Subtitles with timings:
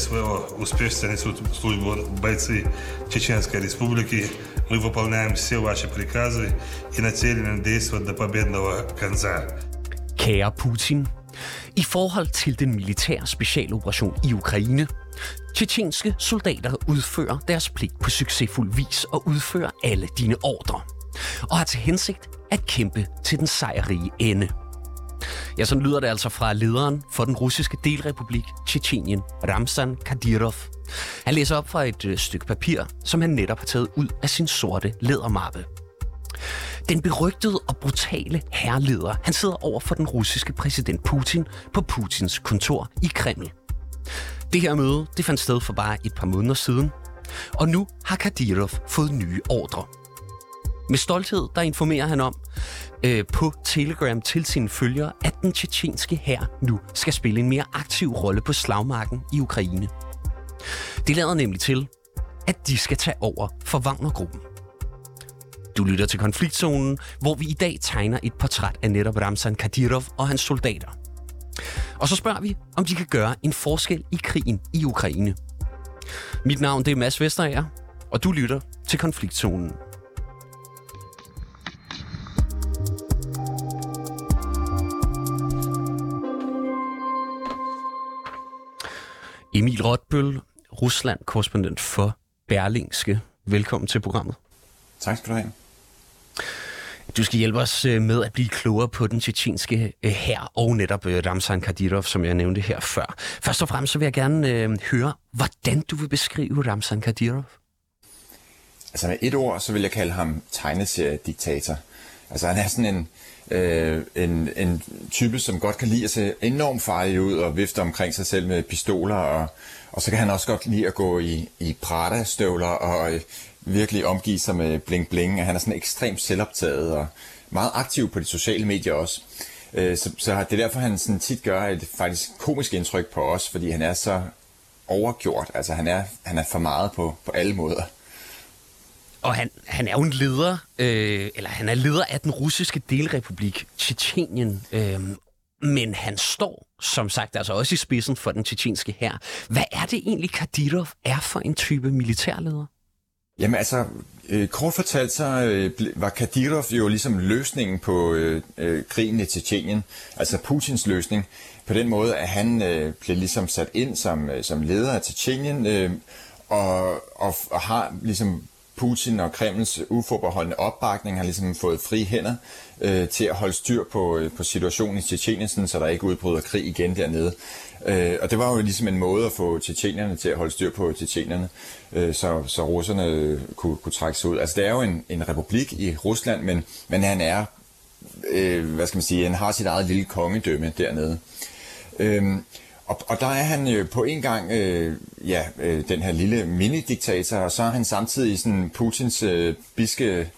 [0.00, 2.66] своего успешно несут службу бойцы
[3.10, 4.26] Чеченской Республики.
[4.70, 6.54] Мы выполняем все ваши приказы
[6.98, 9.46] и нацелены действовать до победного конца.
[10.16, 11.06] Kære Putin,
[11.76, 14.86] i forhold til den militære specialoperation i Ukraine,
[15.54, 20.80] tjetjenske soldater udfører deres pligt på succesfuld vis og udfører alle dine ordre,
[21.50, 24.48] og har til hensigt at kæmpe til den sejrige ende.
[25.57, 30.55] Ja, sådan lyder det altså fra lederen for den russiske delrepublik Tjetjenien, Ramzan Kadyrov.
[31.25, 34.29] Han læser op fra et øh, stykke papir, som han netop har taget ud af
[34.29, 35.65] sin sorte lædermappe.
[36.89, 42.39] Den berygtede og brutale herreleder, han sidder over for den russiske præsident Putin på Putins
[42.39, 43.51] kontor i Kreml.
[44.53, 46.91] Det her møde det fandt sted for bare et par måneder siden,
[47.53, 50.00] og nu har Kadyrov fået nye ordre.
[50.91, 52.35] Med stolthed, der informerer han om
[53.05, 57.63] øh, på Telegram til sine følgere, at den tjetjenske hær nu skal spille en mere
[57.73, 59.87] aktiv rolle på slagmarken i Ukraine.
[61.07, 61.87] Det lader nemlig til,
[62.47, 64.39] at de skal tage over for Wagner-gruppen.
[65.77, 70.03] Du lytter til konfliktzonen, hvor vi i dag tegner et portræt af netop Ramzan Kadyrov
[70.17, 70.87] og hans soldater.
[71.99, 75.35] Og så spørger vi, om de kan gøre en forskel i krigen i Ukraine.
[76.45, 77.63] Mit navn det er Mads Vesterager,
[78.11, 79.71] og du lytter til konfliktzonen.
[89.61, 90.39] Emil Rotbøl,
[90.81, 92.17] Rusland-korrespondent for
[92.47, 93.19] Berlingske.
[93.45, 94.35] Velkommen til programmet.
[94.99, 95.51] Tak skal du have.
[97.17, 100.75] Du skal hjælpe os øh, med at blive klogere på den tjetjenske øh, her og
[100.77, 103.15] netop øh, Ramzan Kadyrov, som jeg nævnte her før.
[103.17, 107.43] Først og fremmest så vil jeg gerne øh, høre, hvordan du vil beskrive Ramzan Kadyrov.
[108.93, 111.75] Altså med et ord, så vil jeg kalde ham tegneseriediktator.
[112.29, 113.07] Altså han er sådan en,
[113.51, 117.81] øh, en, en type, som godt kan lide at se enormt farlig ud og vifte
[117.81, 119.15] omkring sig selv med pistoler.
[119.15, 119.47] Og,
[119.91, 123.21] og så kan han også godt lide at gå i, i Prada-støvler og øh,
[123.61, 125.43] virkelig omgive sig med bling-bling.
[125.43, 127.07] Han er sådan ekstremt selvoptaget og
[127.49, 129.21] meget aktiv på de sociale medier også.
[129.73, 133.21] Øh, så, så det er derfor, han sådan tit gør et faktisk komisk indtryk på
[133.21, 134.21] os, fordi han er så
[134.87, 135.51] overgjort.
[135.53, 137.83] Altså han er, han er for meget på, på alle måder.
[139.21, 142.81] Og han, han er jo en leder, øh, eller han er leder af den russiske
[142.89, 144.65] delrepublik, Tjetjenien.
[144.71, 144.99] Øh,
[145.61, 149.17] men han står, som sagt, altså også i spidsen for den tjetjenske her.
[149.49, 152.65] Hvad er det egentlig, Kadyrov er for en type militærleder?
[153.39, 153.85] Jamen altså,
[154.29, 159.25] øh, kort fortalt så øh, var Kadyrov jo ligesom løsningen på øh, øh, krigen i
[159.25, 159.83] Tjetjenien,
[160.17, 161.27] altså Putins løsning,
[161.65, 165.01] på den måde, at han øh, blev ligesom sat ind som, øh, som leder af
[165.01, 165.91] Tjetjenien, øh,
[166.49, 168.43] og, og, og har ligesom
[168.81, 172.35] Putin og Kremls uforbeholdende opbakning har ligesom fået fri hænder
[172.81, 176.41] øh, til at holde styr på, øh, på situationen i Tjetjenien, så der ikke udbryder
[176.41, 177.33] krig igen dernede.
[177.85, 180.71] Øh, og det var jo ligesom en måde at få tjetjenierne til at holde styr
[180.71, 181.49] på tjetjenierne,
[181.93, 184.37] øh, så, så russerne øh, kunne, kunne trække sig ud.
[184.37, 187.45] Altså det er jo en, en republik i Rusland, men, men han er,
[188.31, 191.19] øh, hvad skal man sige, han har sit eget lille kongedømme dernede.
[191.99, 192.23] Øh,
[192.91, 194.97] og, og der er han øh, på en gang øh,
[195.27, 200.31] ja, øh, den her lille mini-diktator, og så er han samtidig sådan Putins øh, biske,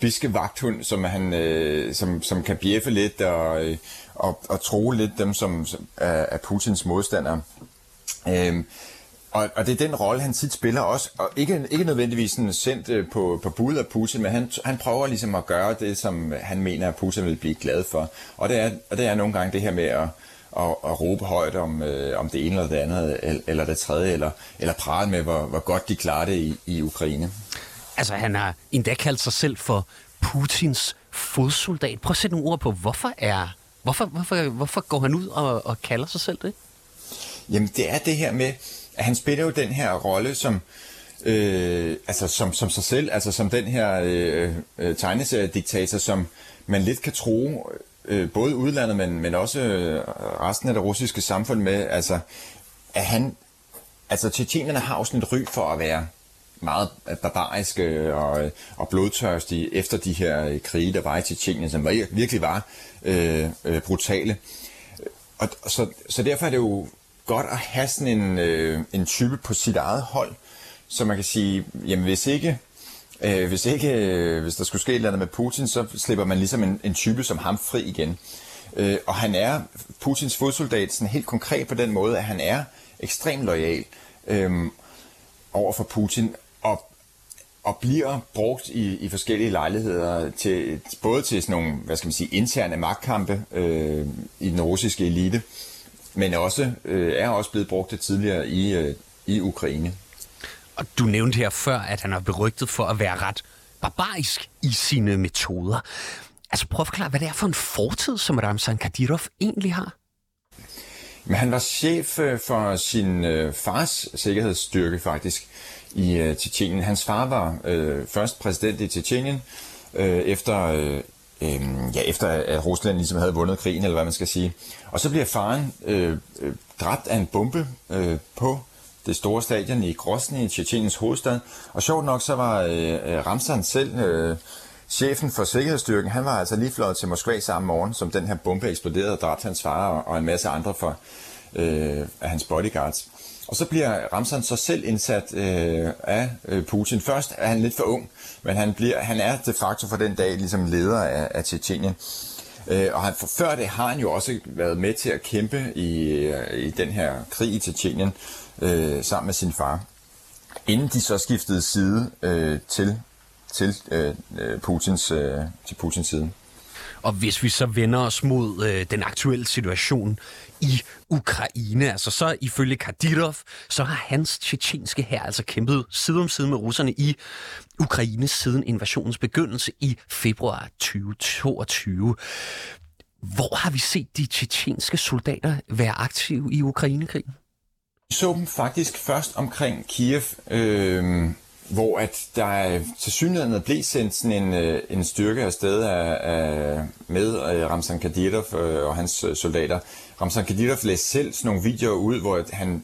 [0.00, 3.76] biske vagthund, som, han, øh, som, som kan bjeffe lidt og, øh,
[4.14, 7.42] og, og tro lidt dem, som, som er, er Putins modstandere.
[8.28, 8.64] Øh,
[9.30, 12.52] og, og det er den rolle, han tit spiller også, og ikke, ikke nødvendigvis sådan
[12.52, 15.98] sendt øh, på, på bud af Putin, men han, han prøver ligesom at gøre det,
[15.98, 18.10] som han mener, at Putin vil blive glad for.
[18.36, 20.08] Og det er, og det er nogle gange det her med at
[20.52, 24.12] og, og råbe højt om, øh, om det ene eller det andet, eller det tredje,
[24.12, 27.30] eller, eller prale med, hvor, hvor godt de klarer det i, i Ukraine.
[27.96, 29.86] Altså, han har endda kaldt sig selv for
[30.20, 32.00] Putins fodsoldat.
[32.00, 33.48] Prøv at sætte nogle ord på, hvorfor er...
[33.82, 36.52] Hvorfor, hvorfor, hvorfor går han ud og, og kalder sig selv det?
[37.48, 38.52] Jamen, det er det her med,
[38.96, 40.60] at han spiller jo den her rolle som,
[41.24, 46.26] øh, altså som, som sig selv, altså som den her øh, øh, tegneseriediktator, som
[46.66, 47.70] man lidt kan tro
[48.08, 50.04] øh, både udlandet, men, men også øh,
[50.40, 52.18] resten af det russiske samfund med, altså,
[52.94, 53.36] at han,
[54.10, 56.06] altså tjetjenerne har jo sådan et ry for at være
[56.60, 56.88] meget
[57.22, 61.86] barbariske øh, og, øh, og blodtørstige efter de her krige, der var i Tjetjenien, som
[62.10, 62.66] virkelig var
[63.02, 64.36] øh, øh, brutale.
[65.38, 66.86] Og, så, så derfor er det jo
[67.26, 70.34] godt at have sådan en, øh, en type på sit eget hold,
[70.88, 72.58] så man kan sige, jamen hvis ikke
[73.22, 76.24] Øh, hvis ikke, øh, hvis der skulle ske et eller andet med Putin, så slipper
[76.24, 78.18] man ligesom en, en type som ham fri igen.
[78.76, 79.60] Øh, og han er
[80.00, 82.64] Putins fodsoldat sådan helt konkret på den måde, at han er
[83.00, 83.84] ekstremt lojal
[84.26, 84.50] øh,
[85.52, 86.90] over for Putin, og,
[87.62, 92.12] og bliver brugt i, i forskellige lejligheder, til, både til sådan nogle, hvad skal man
[92.12, 94.06] sige, interne magtkampe øh,
[94.40, 95.42] i den russiske elite,
[96.14, 98.94] men også, øh, er også blevet brugt tidligere i, øh,
[99.26, 99.92] i Ukraine.
[100.78, 103.42] Og du nævnte her før, at han er berygtet for at være ret
[103.80, 105.80] barbarisk i sine metoder.
[106.50, 109.94] Altså prøv at forklare, hvad det er for en fortid, som Ramzan Kadyrov egentlig har.
[111.24, 115.48] Men han var chef øh, for sin øh, fars sikkerhedsstyrke faktisk
[115.94, 116.82] i øh, Tjetjenien.
[116.82, 119.42] Hans far var øh, først præsident i Tjetjenien,
[119.94, 121.00] øh, efter, øh,
[121.40, 121.62] øh,
[121.94, 124.52] ja, efter at Rusland ligesom havde vundet krigen, eller hvad man skal sige.
[124.90, 128.60] Og så bliver faren øh, øh, dræbt af en bombe øh, på
[129.08, 131.38] det store stadion i Grosny, i Tjetjeniens hovedstad.
[131.72, 134.36] Og sjovt nok, så var øh, øh Ramsan selv, øh,
[134.88, 138.34] chefen for sikkerhedsstyrken, han var altså lige fløjet til Moskva samme morgen, som den her
[138.34, 140.96] bombe eksploderede og dræbte hans far og, og en masse andre for,
[141.56, 143.08] øh, af hans bodyguards.
[143.48, 147.00] Og så bliver Ramsan så selv indsat øh, af øh, Putin.
[147.00, 148.10] Først er han lidt for ung,
[148.42, 151.96] men han, bliver, han er de facto for den dag ligesom leder af, af Tjetjenien.
[152.66, 155.72] Øh, og han, for før det har han jo også været med til at kæmpe
[155.74, 158.12] i, øh, i den her krig i Tjetjenien
[158.62, 159.84] øh, sammen med sin far.
[160.66, 163.00] Inden de så skiftede side øh, til,
[163.52, 166.30] til, øh, øh, Putins, øh, til Putins side.
[167.02, 170.18] Og hvis vi så vender os mod øh, den aktuelle situation
[170.60, 173.34] i Ukraine, altså så ifølge Kadyrov,
[173.68, 177.16] så har hans tjetjenske her altså kæmpet side om side med russerne i
[177.80, 182.16] Ukraine siden invasionens begyndelse i februar 2022.
[183.22, 187.34] Hvor har vi set de tjetjenske soldater være aktive i Ukrainekrigen?
[188.10, 191.30] Vi så dem faktisk først omkring Kiev, øh,
[191.68, 196.84] hvor at der til synligheden blev sendt sådan en, øh, en styrke afsted af, af,
[197.08, 199.78] med øh, Ramzan Kadyrov øh, og hans øh, soldater.
[200.20, 202.82] Ramzan Kadyrov læste selv sådan nogle videoer ud, hvor han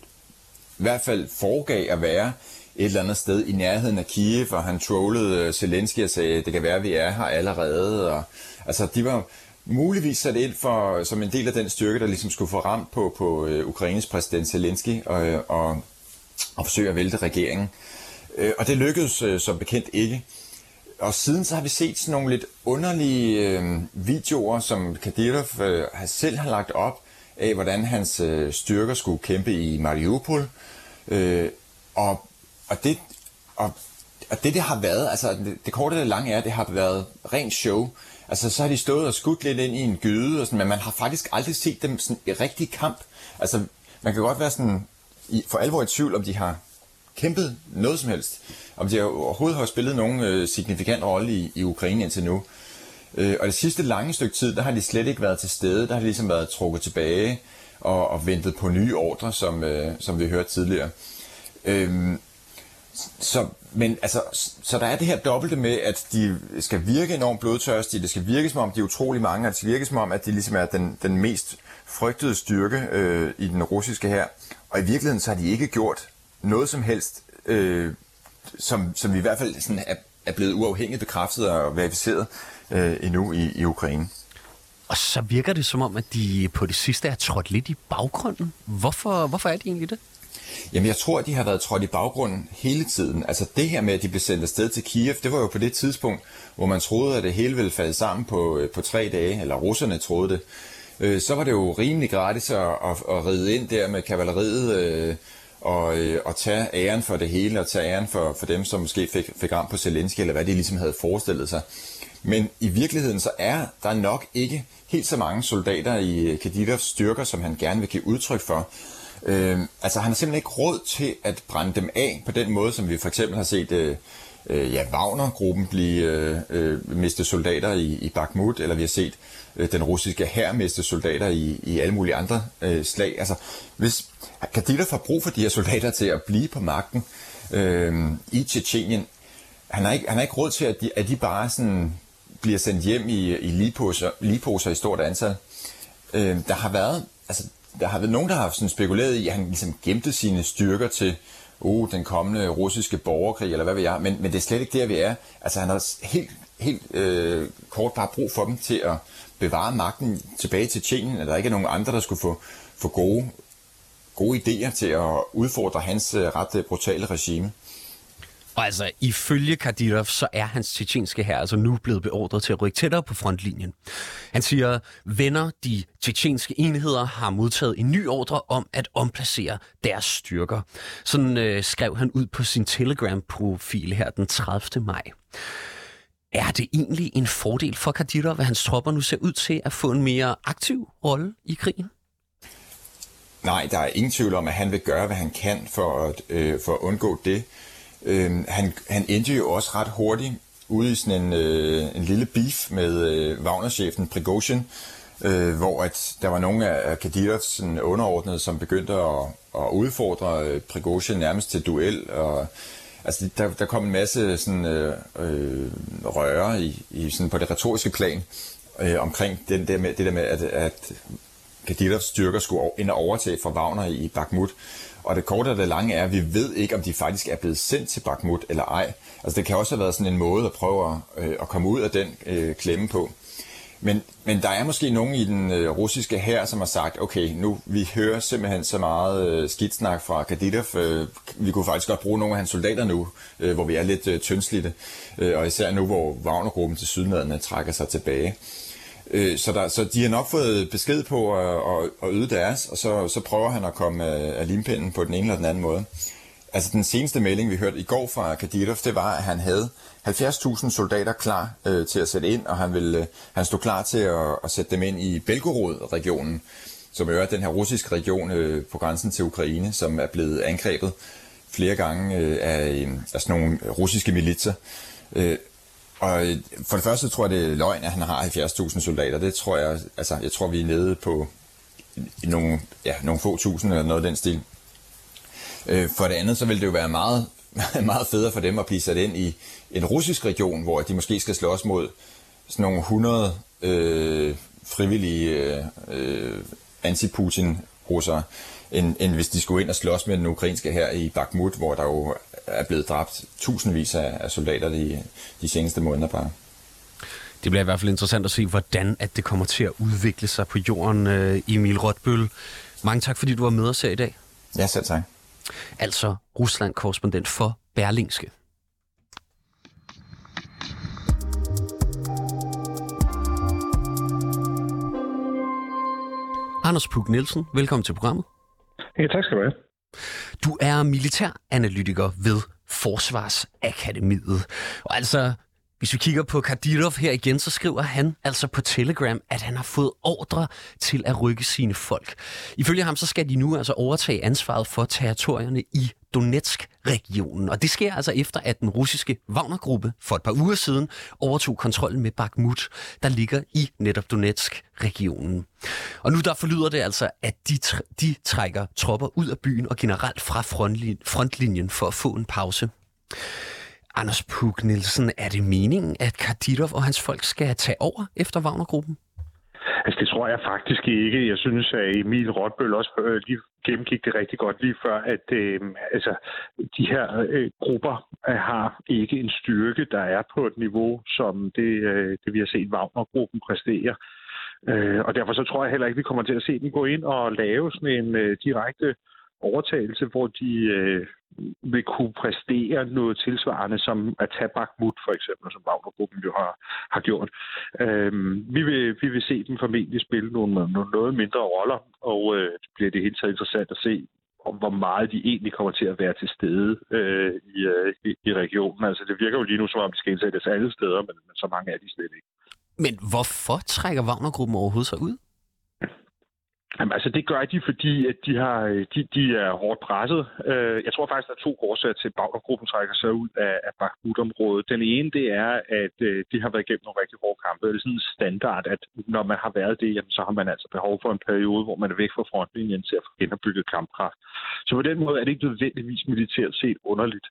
[0.79, 2.33] i hvert fald foregav at være
[2.77, 6.43] et eller andet sted i nærheden af Kiev, og han trollede øh, Zelensky og sagde,
[6.43, 8.11] det kan være, at vi er her allerede.
[8.11, 8.23] Og,
[8.67, 9.25] altså, de var
[9.65, 12.91] muligvis sat ind for, som en del af den styrke, der ligesom skulle få ramt
[12.91, 15.83] på, på øh, Ukraines præsident Zelensky og, og,
[16.57, 17.71] og forsøge at vælte regeringen.
[18.39, 20.25] Øh, og det lykkedes øh, som bekendt ikke.
[20.99, 25.85] Og siden så har vi set sådan nogle lidt underlige øh, videoer, som Kadyrov øh,
[26.07, 27.01] selv har lagt op,
[27.37, 30.49] af hvordan hans øh, styrker skulle kæmpe i Mariupol.
[31.09, 31.51] Øh,
[31.95, 32.29] og,
[32.69, 32.99] og, det,
[33.57, 33.73] og,
[34.31, 36.53] og det, det har været, altså det, det korte og det lange er, at det
[36.53, 37.91] har været rent show.
[38.29, 40.69] Altså, så har de stået og skudt lidt ind i en gyde, og sådan, men
[40.69, 42.99] man har faktisk aldrig set dem sådan i rigtig kamp.
[43.39, 43.61] Altså,
[44.03, 44.87] man kan godt være sådan
[45.29, 46.57] i, for alvor i tvivl, om de har
[47.17, 48.41] kæmpet noget som helst.
[48.77, 52.43] Om de overhovedet har spillet nogen øh, signifikant rolle i, i Ukraine indtil nu.
[53.15, 55.87] Øh, og det sidste lange stykke tid, der har de slet ikke været til stede.
[55.89, 57.41] Der har de ligesom været trukket tilbage
[57.81, 60.91] og, og ventet på nye ordre, som, øh, som vi hørte tidligere.
[61.65, 62.17] Øh,
[63.21, 64.23] så, men altså,
[64.63, 68.27] så der er det her dobbelte med, at de skal virke enormt blodtørstige, det skal
[68.27, 70.31] virke som om, de er utrolig mange, og det skal virke som om, at de
[70.31, 71.57] ligesom er den, den mest
[71.87, 74.27] frygtede styrke øh, i den russiske her.
[74.71, 76.09] Og i virkeligheden så har de ikke gjort
[76.43, 77.95] noget som helst, øh,
[78.59, 79.95] som, som vi i hvert fald sådan er,
[80.27, 82.27] er blevet uafhængigt bekræftet og verificeret
[82.71, 84.09] øh, endnu i, i Ukraine.
[84.89, 87.75] Og så virker det som om, at de på det sidste er trådt lidt i
[87.89, 88.53] baggrunden.
[88.65, 89.99] Hvorfor, hvorfor er de egentlig det?
[90.73, 93.25] Jamen, jeg tror, at de har været trådt i baggrunden hele tiden.
[93.29, 95.59] Altså det her med, at de blev sendt afsted til Kiev, det var jo på
[95.59, 96.23] det tidspunkt,
[96.57, 99.55] hvor man troede, at det hele ville falde sammen på, øh, på tre dage, eller
[99.55, 100.41] russerne troede det.
[101.01, 104.77] Øh, så var det jo rimelig gratis at, at, at ride ind der med kavaleriet
[104.77, 105.17] øh,
[105.61, 108.81] og, øh, og tage æren for det hele, og tage æren for, for dem, som
[108.81, 111.61] måske fik, fik ramt på Zelensky, eller hvad de ligesom havde forestillet sig.
[112.23, 117.25] Men i virkeligheden så er der nok ikke helt så mange soldater i Kadyrovs styrker,
[117.25, 118.69] som han gerne vil give udtryk for.
[119.25, 122.73] Øh, altså han har simpelthen ikke råd til at brænde dem af på den måde,
[122.73, 123.97] som vi for eksempel har set øh,
[124.47, 129.15] øh, ja, Wagner-gruppen blive øh, øh, miste soldater i, i Bakhmut, eller vi har set
[129.57, 133.19] øh, den russiske hær miste soldater i, i alle mulige andre øh, slag.
[133.19, 133.35] Altså,
[133.77, 134.07] hvis
[134.55, 137.05] Kadyrov har brug for de her soldater til at blive på magten
[137.51, 139.07] øh, i Tjetjenien,
[139.69, 141.95] han har, ikke, han har ikke råd til, at de, at de bare sådan
[142.41, 145.35] bliver sendt hjem i, i ligeposer, ligeposer i stort antal.
[146.13, 147.45] Øh, der har været, altså
[147.81, 150.89] der har været nogen, der har sådan spekuleret i, at han ligesom gemte sine styrker
[150.89, 151.17] til
[151.61, 154.79] uh, den kommende russiske borgerkrig, eller hvad ved jeg, men, men det er slet ikke
[154.79, 155.15] der, vi er.
[155.41, 158.97] Altså han har helt, helt øh, kort bare brug for dem til at
[159.39, 162.41] bevare magten tilbage til Tjenien, at der ikke er nogen andre, der skulle få,
[162.77, 163.31] få gode,
[164.15, 167.53] gode idéer til at udfordre hans øh, ret øh, brutale regime.
[168.57, 172.63] Og altså, ifølge Kadyrov, så er hans tjetjenske her altså nu blevet beordret til at
[172.63, 173.73] rykke tættere på frontlinjen.
[174.33, 180.05] Han siger, venner, de tjetjenske enheder har modtaget en ny ordre om at omplacere deres
[180.05, 180.61] styrker.
[181.05, 184.85] Sådan øh, skrev han ud på sin Telegram-profil her den 30.
[184.85, 185.03] maj.
[186.33, 189.73] Er det egentlig en fordel for Kadyrov, at hans tropper nu ser ud til at
[189.73, 191.91] få en mere aktiv rolle i krigen?
[193.45, 196.23] nej, der er ingen tvivl om, at han vil gøre, hvad han kan for at,
[196.29, 197.45] øh, for at undgå det.
[198.05, 200.33] Øh, han, han endte jo også ret hurtigt
[200.69, 204.67] ude i sådan en, øh, en lille beef med øh, Wagner-chefen Prigozhin,
[205.21, 210.61] øh, hvor at der var nogle af Kadirovs underordnede, som begyndte at, at udfordre øh,
[210.61, 212.47] Prigozhin nærmest til duel, og
[213.05, 215.71] altså, der, der kom en masse sådan, øh, øh,
[216.05, 218.23] røre i, i, sådan på det retoriske plan
[218.79, 220.93] øh, omkring den der med, det der med, at, at
[221.67, 224.51] Kadirovs styrker skulle ind og overtage fra Wagner i Bakhmut.
[225.05, 227.37] Og det korte og det lange er, at vi ved ikke, om de faktisk er
[227.37, 228.93] blevet sendt til Bakhmut eller ej.
[229.25, 231.69] Altså det kan også have været sådan en måde at prøve at, øh, at komme
[231.69, 233.11] ud af den øh, klemme på.
[233.81, 237.29] Men, men der er måske nogen i den øh, russiske her, som har sagt, okay,
[237.37, 240.81] nu vi hører simpelthen så meget øh, skidsnak fra Kadyrov.
[240.83, 243.09] Øh, vi kunne faktisk godt bruge nogle af hans soldater nu,
[243.41, 244.73] øh, hvor vi er lidt øh, tyndslidte.
[245.19, 248.29] Øh, og især nu, hvor Wagnergruppen til sydlandene trækker sig tilbage.
[248.29, 248.35] Øh,
[249.11, 252.67] Øh, så, der, så de har nok fået besked på at, at, at yde deres,
[252.67, 255.45] og så, så prøver han at komme øh, af, limpinden på den ene eller den
[255.45, 255.85] anden måde.
[256.53, 259.69] Altså den seneste melding, vi hørte i går fra Kadyrov, det var, at han havde
[260.09, 263.83] 70.000 soldater klar øh, til at sætte ind, og han, ville, øh, han stod klar
[263.83, 266.43] til at, at sætte dem ind i Belgorod-regionen,
[266.93, 270.93] som er den her russiske region øh, på grænsen til Ukraine, som er blevet angrebet
[271.51, 274.53] flere gange øh, af, øh, af sådan nogle russiske militser.
[275.13, 275.39] Øh,
[276.05, 279.19] og øh, for det første tror jeg, det er løgn, at han har 70.000 soldater.
[279.19, 281.27] Det tror jeg, altså jeg tror, vi er nede på
[282.25, 284.41] nogle, ja, nogle få tusind eller noget af den stil.
[285.67, 287.27] Øh, for det andet, så vil det jo være meget,
[287.83, 289.37] meget federe for dem at blive sat ind i
[289.71, 291.89] en russisk region, hvor de måske skal slås mod
[292.49, 296.45] sådan nogle 100 øh, frivillige øh, øh
[296.85, 298.23] anti-Putin-russere,
[298.71, 301.75] end, end hvis de skulle ind og slås med den ukrainske her i Bakhmut, hvor
[301.75, 302.15] der jo
[302.47, 305.03] er blevet dræbt tusindvis af, af soldater de,
[305.41, 306.31] de seneste måneder bare.
[307.45, 310.29] Det bliver i hvert fald interessant at se, hvordan at det kommer til at udvikle
[310.29, 312.29] sig på jorden, øh, Emil Rotbøl.
[312.83, 314.17] Mange tak, fordi du var med os her i dag.
[314.59, 315.03] Ja, selv tak.
[315.79, 318.31] Altså Rusland-korrespondent for Berlingske.
[326.65, 328.25] Anders Puk Nielsen, velkommen til programmet.
[328.99, 329.55] Ja, tak skal du have.
[330.45, 334.47] Du er militæranalytiker ved Forsvarsakademiet.
[334.85, 335.33] Og altså,
[335.79, 339.57] hvis vi kigger på Kadyrov her igen, så skriver han altså på Telegram, at han
[339.57, 340.47] har fået ordre
[340.81, 342.15] til at rykke sine folk.
[342.57, 347.49] Ifølge ham, så skal de nu altså overtage ansvaret for territorierne i Donetsk-regionen.
[347.49, 350.89] Og det sker altså efter, at den russiske Wagner-gruppe for et par uger siden
[351.21, 352.69] overtog kontrollen med Bakhmut,
[353.03, 355.47] der ligger i netop Donetsk-regionen.
[356.05, 357.57] Og nu der forlyder det altså, at de,
[358.01, 360.41] de trækker tropper ud af byen og generelt fra
[361.13, 362.65] frontlinjen for at få en pause.
[364.01, 368.39] Anders Puk Nielsen, er det meningen, at Kadyrov og hans folk skal tage over efter
[368.45, 368.97] Wagnergruppen?
[369.85, 371.29] Altså, det tror jeg faktisk ikke.
[371.29, 375.27] Jeg synes, at Emil Rotbøl også øh, lige gennemgik det rigtig godt lige før, at
[375.33, 375.61] øh,
[375.93, 376.15] altså,
[376.77, 377.97] de her øh, grupper
[378.29, 382.39] øh, har ikke en styrke, der er på et niveau, som det, øh, det vi
[382.39, 383.95] har set Wagner-gruppen præstere.
[384.69, 386.85] Øh, og derfor så tror jeg heller ikke, vi kommer til at se dem gå
[386.85, 388.95] ind og lave sådan en øh, direkte
[389.41, 391.07] overtagelse, hvor de øh,
[391.63, 396.53] vil kunne præstere noget tilsvarende som at tage Bakhmut for eksempel, som Wagnergruppen jo har,
[396.95, 397.31] har gjort.
[397.81, 402.37] Øhm, vi, vil, vi vil se dem formentlig spille nogle, nogle noget mindre roller, og
[402.37, 404.07] øh, det bliver det helt taget interessant at se,
[404.45, 408.11] om hvor meget de egentlig kommer til at være til stede øh, i, øh, i,
[408.29, 408.85] i regionen.
[408.85, 411.37] Altså det virker jo lige nu, som om de skal indsættes alle steder, men, men
[411.43, 412.29] så mange er de slet ikke.
[412.79, 415.17] Men hvorfor trækker Wagner-gruppen overhovedet sig ud?
[416.79, 418.61] Jamen, altså, det gør de, fordi at de, har,
[418.95, 420.27] de, de er hårdt presset.
[420.51, 423.55] Øh, jeg tror faktisk, der er to årsager til, at Bagnergruppen trækker sig ud af,
[423.69, 424.69] af Bakhmut-området.
[424.69, 425.53] Den ene, det er,
[425.83, 427.67] at øh, de har været igennem nogle rigtig hårde kampe.
[427.67, 428.83] Det er sådan en standard, at
[429.15, 431.77] når man har været det, jamen, så har man altså behov for en periode, hvor
[431.83, 434.19] man er væk fra frontlinjen til at få genopbygget kampkraft.
[434.67, 437.27] Så på den måde er det ikke nødvendigvis militært set underligt,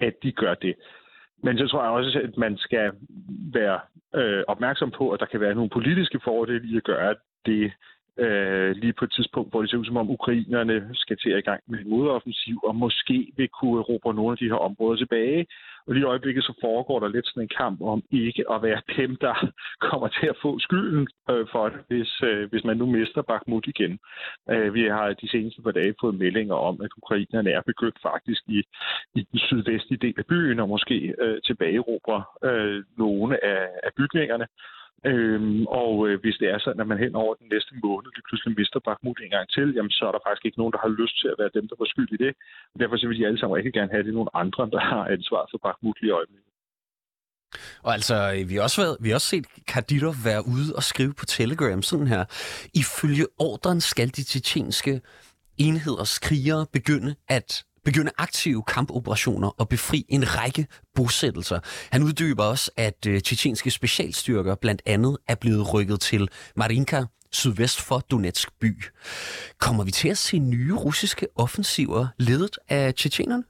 [0.00, 0.74] at de gør det.
[1.44, 2.92] Men så tror jeg også, at man skal
[3.58, 3.78] være
[4.14, 7.14] øh, opmærksom på, at der kan være nogle politiske fordele i at gøre
[7.46, 7.72] det
[8.18, 11.38] øh, lige på et tidspunkt, hvor det ser ud som om ukrainerne skal til at
[11.38, 14.96] i gang med en modoffensiv, og måske vil kunne erobre nogle af de her områder
[14.96, 15.46] tilbage.
[15.86, 18.80] Og lige i øjeblikket så foregår der lidt sådan en kamp om ikke at være
[18.96, 19.34] dem, der
[19.90, 23.66] kommer til at få skylden øh, for det, hvis, øh, hvis man nu mister Bakhmut
[23.66, 23.98] igen.
[24.50, 28.42] Øh, vi har de seneste par dage fået meldinger om, at ukrainerne er begyndt faktisk
[28.48, 28.62] i,
[29.14, 34.46] i den sydvestlige del af byen, og måske øh, tilbageerobre øh, nogle af, af bygningerne.
[35.10, 38.26] Øhm, og øh, hvis det er sådan, at man hen over den næste måned lige
[38.28, 40.92] pludselig mister Bakhmut en gang til, jamen så er der faktisk ikke nogen, der har
[41.00, 42.32] lyst til at være dem, der var skyld i det.
[42.72, 45.04] Og derfor så vil de alle sammen rigtig gerne have, det nogle andre, der har
[45.16, 46.52] ansvar for Bakhmut lige i øjeblikket.
[47.86, 50.82] Og altså, øh, vi har også, været, vi har også set Kadyrov være ude og
[50.82, 52.24] skrive på Telegram sådan her.
[52.82, 55.00] Ifølge ordren skal de tjetjenske
[55.58, 61.58] enheders krigere begynde at begynde aktive kampoperationer og befri en række bosættelser.
[61.92, 67.00] Han uddyber også, at øh, tjetjenske specialstyrker blandt andet er blevet rykket til Marinka,
[67.32, 68.72] sydvest for Donetsk by.
[69.60, 73.44] Kommer vi til at se nye russiske offensiver ledet af tjetjenerne?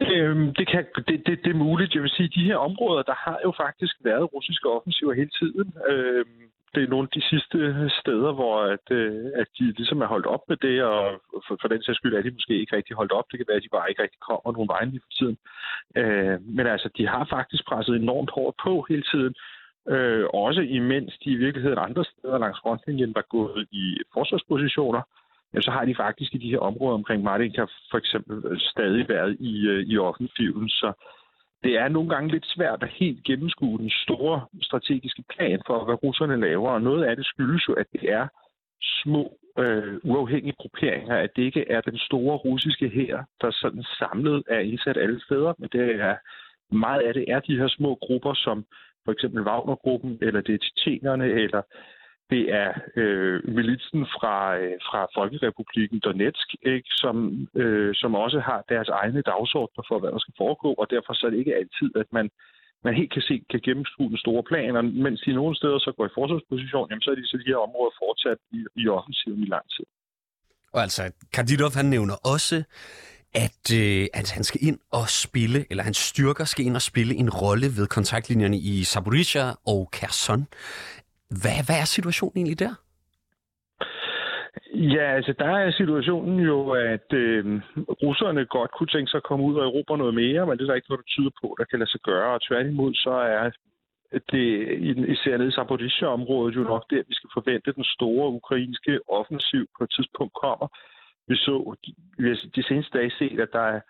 [0.00, 1.94] Øhm, det, kan, det, det, det er muligt.
[1.94, 5.68] Jeg vil sige, de her områder, der har jo faktisk været russiske offensiver hele tiden.
[5.90, 6.42] Øhm,
[6.76, 7.58] det er nogle af de sidste
[8.00, 11.00] steder, hvor at, øh, at de ligesom er holdt op med det, og
[11.46, 13.24] for, for den sags skyld er de måske ikke rigtig holdt op.
[13.30, 15.36] Det kan være, at de bare ikke rigtig kommer nogen vejen lige for tiden.
[16.00, 19.34] Øh, men altså, de har faktisk presset enormt hårdt på hele tiden.
[19.94, 25.02] Øh, også imens de i virkeligheden andre steder langs frontlinjen var gået i forsvarspositioner,
[25.52, 29.36] jamen, så har de faktisk i de her områder omkring Martinka for eksempel stadig været
[29.40, 30.68] i, øh, i offensiven.
[30.68, 30.92] Så
[31.64, 36.02] det er nogle gange lidt svært at helt gennemskue den store strategiske plan for, hvad
[36.02, 38.28] russerne laver, og noget af det skyldes jo, at det er
[39.02, 44.42] små øh, uafhængige grupperinger, at det ikke er den store russiske her, der sådan samlet
[44.48, 46.16] er indsat alle steder, men det er
[46.74, 48.66] meget af det er de her små grupper, som
[49.04, 51.62] for eksempel Wagnergruppen, eller det er tjetjenerne, eller
[52.30, 57.16] det er øh, militsen fra, øh, fra Folkerepubliken Donetsk, ikke, som,
[57.54, 61.26] øh, som også har deres egne dagsordner for, hvad der skal foregå, og derfor så
[61.26, 62.26] er det ikke altid, at man,
[62.84, 65.92] man helt kan se, kan gennemskue den store plan, og mens de nogle steder så
[65.96, 69.42] går i forsvarsposition, jamen, så er de så de her områder fortsat i, i offensiven
[69.42, 69.86] i lang tid.
[70.72, 71.02] Og altså,
[71.32, 72.56] Kadyrov han nævner også,
[73.34, 77.14] at, øh, at han skal ind og spille, eller hans styrker skal ind og spille
[77.14, 80.46] en rolle ved kontaktlinjerne i Zaporizhia og Kherson.
[81.30, 82.74] Hvad, hvad er situationen egentlig der?
[84.74, 87.60] Ja, altså der er situationen jo, at øh,
[88.02, 90.66] russerne godt kunne tænke sig at komme ud og erobre noget mere, men det er
[90.66, 92.34] der ikke noget, der tyder på, der kan lade sig gøre.
[92.34, 93.50] Og tværtimod så er
[94.32, 94.46] det
[95.08, 99.84] især nede i Zaporizhia-området jo nok der, vi skal forvente den store ukrainske offensiv på
[99.84, 100.68] et tidspunkt kommer.
[101.28, 101.74] Vi så
[102.18, 103.80] vi har de seneste dage set, at der er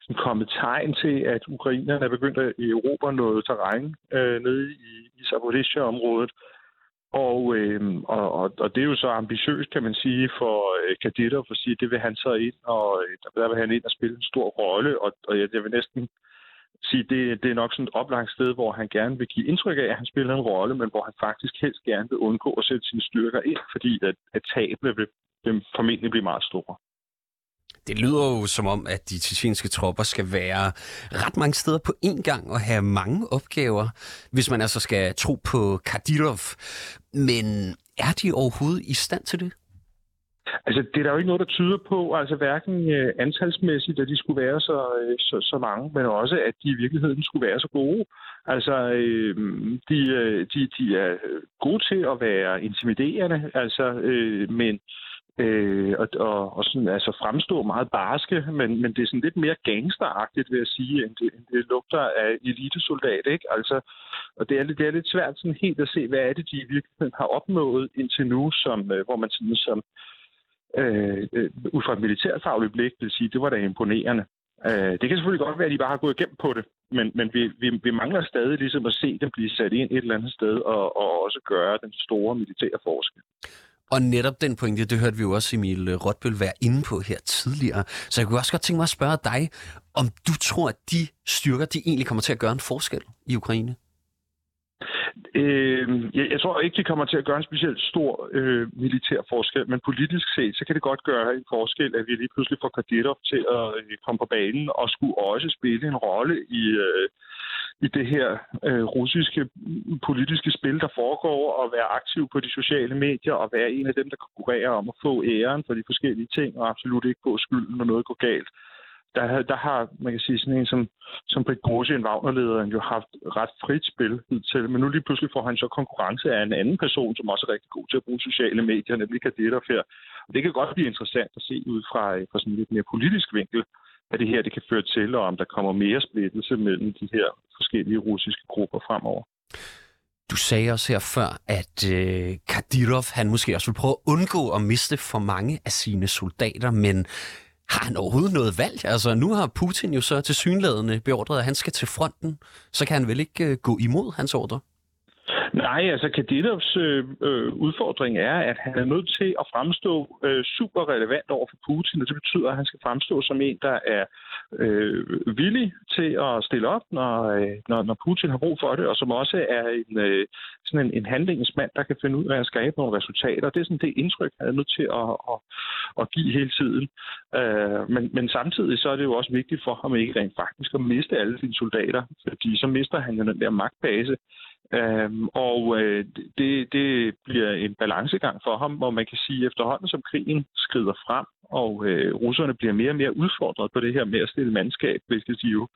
[0.00, 4.92] sådan kommet tegn til, at ukrainerne er begyndt at erobre noget terræn øh, nede i,
[5.20, 6.30] i Zaporizhia-området.
[7.12, 10.96] Og, øh, og, og, og det er jo så ambitiøst, kan man sige, for øh,
[11.46, 13.90] for at sige, det vil han så ind, og øh, der vil han ind og
[13.90, 16.08] spille en stor rolle, og, og jeg, jeg vil næsten
[16.84, 19.78] sige, det, det er nok sådan et oplagt sted, hvor han gerne vil give indtryk
[19.78, 22.64] af, at han spiller en rolle, men hvor han faktisk helst gerne vil undgå at
[22.64, 25.06] sætte sine styrker ind, fordi at, at tabene vil,
[25.44, 26.76] vil formentlig blive meget store.
[27.86, 30.72] Det lyder jo som om, at de tjetjenske tropper skal være
[31.24, 33.88] ret mange steder på én gang og have mange opgaver,
[34.32, 36.44] hvis man altså skal tro på Kadyrov.
[37.14, 37.46] Men
[37.98, 39.52] er de overhovedet i stand til det?
[40.66, 44.08] Altså, det er der jo ikke noget, der tyder på, altså hverken øh, antalsmæssigt, at
[44.08, 47.46] de skulle være så, øh, så, så mange, men også, at de i virkeligheden skulle
[47.46, 48.04] være så gode.
[48.46, 49.36] Altså, øh,
[49.88, 51.16] de, øh, de, de er
[51.60, 55.09] gode til at være intimiderende, altså, øh, men øh,
[55.40, 59.36] Øh, og, og, og sådan, altså fremstå meget barske, men, men det er sådan lidt
[59.36, 63.46] mere gangsteragtigt, vil jeg sige, end det, end det lugter af elitesoldat, ikke?
[63.56, 63.80] Altså,
[64.36, 66.50] og det er, lidt, det er lidt svært sådan helt at se, hvad er det,
[66.50, 69.82] de i virkeligheden har opnået indtil nu, som, øh, hvor man sådan som
[70.78, 74.24] øh, øh, ud fra et militærfagligt blik vil sige, det var da imponerende.
[74.68, 77.06] Øh, det kan selvfølgelig godt være, at de bare har gået igennem på det, men,
[77.14, 80.18] men vi, vi, vi mangler stadig ligesom at se dem blive sat ind et eller
[80.18, 83.22] andet sted og, og også gøre den store militære forskel.
[83.94, 86.96] Og netop den pointe, det hørte vi jo også Emil øh, Rotbøl være inde på
[87.08, 87.82] her tidligere.
[88.12, 89.40] Så jeg kunne også godt tænke mig at spørge dig,
[90.00, 91.02] om du tror, at de
[91.36, 93.74] styrker, de egentlig kommer til at gøre en forskel i Ukraine?
[95.42, 95.86] Øh,
[96.18, 99.64] jeg, jeg tror ikke, de kommer til at gøre en specielt stor øh, militær forskel,
[99.70, 102.72] men politisk set, så kan det godt gøre en forskel, at vi lige pludselig får
[102.76, 107.06] Kadyrov til at øh, komme på banen og skulle også spille en rolle i, øh,
[107.86, 108.26] i det her
[108.64, 109.48] øh, russiske
[110.06, 113.94] politiske spil, der foregår, og være aktiv på de sociale medier, og være en af
[113.94, 117.38] dem, der konkurrerer om at få æren for de forskellige ting, og absolut ikke få
[117.38, 118.48] skylden, når noget går galt.
[119.14, 120.88] Der, der har, man kan sige, sådan en som,
[121.28, 124.20] som Prigozhin, Wagner-lederen, jo haft ret frit spil
[124.52, 127.46] til, men nu lige pludselig får han så konkurrence af en anden person, som også
[127.48, 129.82] er rigtig god til at bruge sociale medier, nemlig Kadetter her.
[130.28, 132.72] Og det kan godt blive interessant at se ud fra, øh, fra sådan en lidt
[132.72, 133.64] mere politisk vinkel,
[134.10, 137.08] hvad det her det kan føre til, og om der kommer mere splittelse mellem de
[137.12, 137.26] her
[137.58, 139.22] forskellige russiske grupper fremover.
[140.30, 144.42] Du sagde også her før, at øh, Kadyrov han måske også vil prøve at undgå
[144.56, 147.06] at miste for mange af sine soldater, men
[147.72, 148.84] har han overhovedet noget valg?
[148.84, 152.38] Altså, nu har Putin jo så til synlædende beordret, at han skal til fronten.
[152.72, 154.60] Så kan han vel ikke øh, gå imod hans ordre?
[155.54, 160.44] Nej, altså Kadilovs øh, øh, udfordring er, at han er nødt til at fremstå øh,
[160.44, 163.78] super relevant over for Putin, og det betyder, at han skal fremstå som en, der
[163.86, 164.04] er
[164.58, 168.86] øh, villig til at stille op, når, øh, når, når Putin har brug for det,
[168.86, 170.26] og som også er en, øh,
[170.64, 173.50] sådan en, en handlingsmand, der kan finde ud af at skabe nogle resultater.
[173.50, 175.38] Det er sådan det indtryk, han er nødt til at, at,
[176.00, 176.88] at give hele tiden.
[177.38, 180.74] Øh, men, men samtidig så er det jo også vigtigt for ham ikke rent faktisk
[180.74, 184.16] at miste alle sine soldater, fordi så mister han jo den der magtbase,
[184.72, 186.04] Øhm, og øh,
[186.38, 190.46] det, det bliver en balancegang for ham, hvor man kan sige, at efterhånden som krigen
[190.56, 191.26] skrider frem,
[191.60, 195.00] og øh, russerne bliver mere og mere udfordret på det her med at stille mandskab,
[195.06, 195.68] hvilket de jo,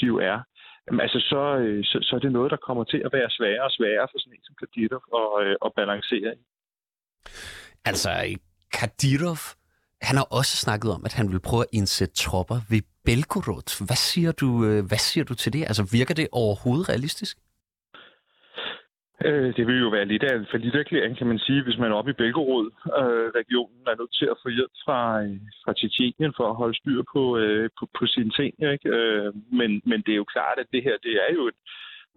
[0.00, 0.38] de jo er,
[0.86, 3.64] jamen, altså så, øh, så, så er det noget, der kommer til at være sværere
[3.64, 6.42] og sværere for sådan en som Kadyrov at, øh, at balancere i.
[7.84, 8.10] Altså,
[8.72, 9.42] Kadyrov,
[10.02, 13.86] han har også snakket om, at han vil prøve at indsætte tropper ved Belgorod.
[13.86, 15.62] Hvad siger du, øh, hvad siger du til det?
[15.62, 17.38] Altså, virker det overhovedet realistisk?
[19.28, 21.94] Øh, det vil jo være lidt af en forlitterklæring, kan man sige, hvis man er
[21.94, 26.46] oppe i Belgorod-regionen øh, er nødt til at få hjælp fra, øh, fra Tjetjenien for
[26.48, 28.52] at holde styr på, øh, på, på sine ting.
[28.72, 28.88] Ikke?
[28.96, 31.58] Øh, men, men det er jo klart, at det her det er jo et,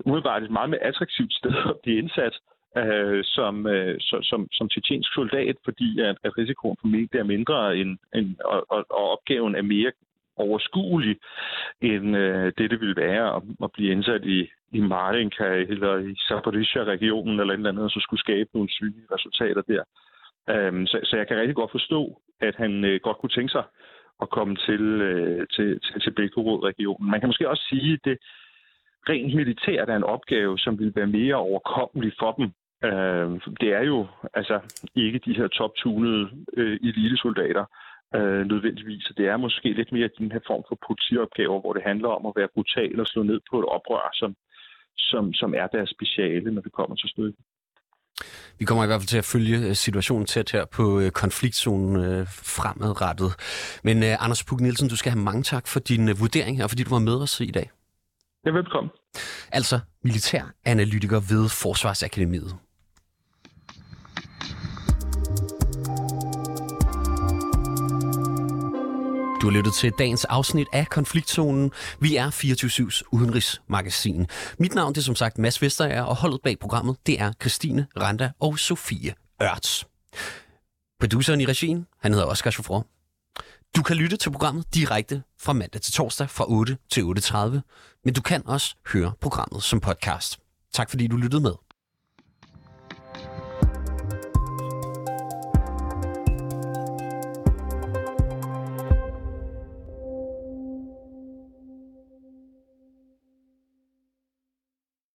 [0.05, 2.35] umiddelbart et meget mere attraktivt sted at blive indsat
[2.77, 3.95] øh, som, øh,
[4.29, 8.65] som, som tjetjensk soldat, fordi at, at risikoen for mig er mindre, end, end, og,
[8.69, 9.91] og, og opgaven er mere
[10.38, 11.17] overskuelig,
[11.82, 16.15] end øh, det, det ville være at, at blive indsat i, i Marinka eller i
[16.28, 19.84] Zaporizhia-regionen eller et eller andet, og så skulle skabe nogle synlige resultater der.
[20.50, 23.63] Øhm, så, så jeg kan rigtig godt forstå, at han øh, godt kunne tænke sig
[24.21, 27.10] at komme til, øh, til, til, til Belgorod-regionen.
[27.12, 28.17] Man kan måske også sige, at det
[29.10, 32.45] rent militært er en opgave, som vil være mere overkommelig for dem.
[32.84, 33.30] Øh,
[33.62, 34.60] det er jo altså
[34.95, 37.65] ikke de her top-tunede øh, elitesoldater,
[38.15, 39.11] øh, nødvendigvis.
[39.17, 42.33] Det er måske lidt mere den her form for politiopgaver, hvor det handler om at
[42.35, 44.35] være brutal og slå ned på et oprør, som,
[44.97, 47.43] som, som er deres speciale, når det kommer til stykket.
[48.59, 51.95] Vi kommer i hvert fald til at følge øh, situationen tæt her på øh, konfliktzonen
[52.05, 53.31] øh, fremadrettet.
[53.83, 56.89] Men Anders Puk Nielsen, du skal have mange tak for din vurdering her, fordi du
[56.89, 57.69] var med os i dag.
[58.45, 58.91] Ja, velkommen.
[59.51, 62.66] Altså militær analytiker ved Forsvarsakademiet.
[69.47, 71.71] Du har lyttet til dagens afsnit af Konfliktzonen.
[71.99, 74.27] Vi er 24-7's udenrigsmagasin.
[74.60, 77.88] Mit navn det er som sagt Mads Vesterager, og holdet bag programmet det er Christine
[77.99, 79.86] Randa og Sofie Ørts.
[80.99, 82.86] Produceren i regien, han hedder Oscar Chauffeur.
[83.75, 87.38] Du kan lytte til programmet direkte fra mandag til torsdag fra 8 til 8.30,
[88.05, 90.39] men du kan også høre programmet som podcast.
[90.73, 91.66] Tak fordi du lyttede med.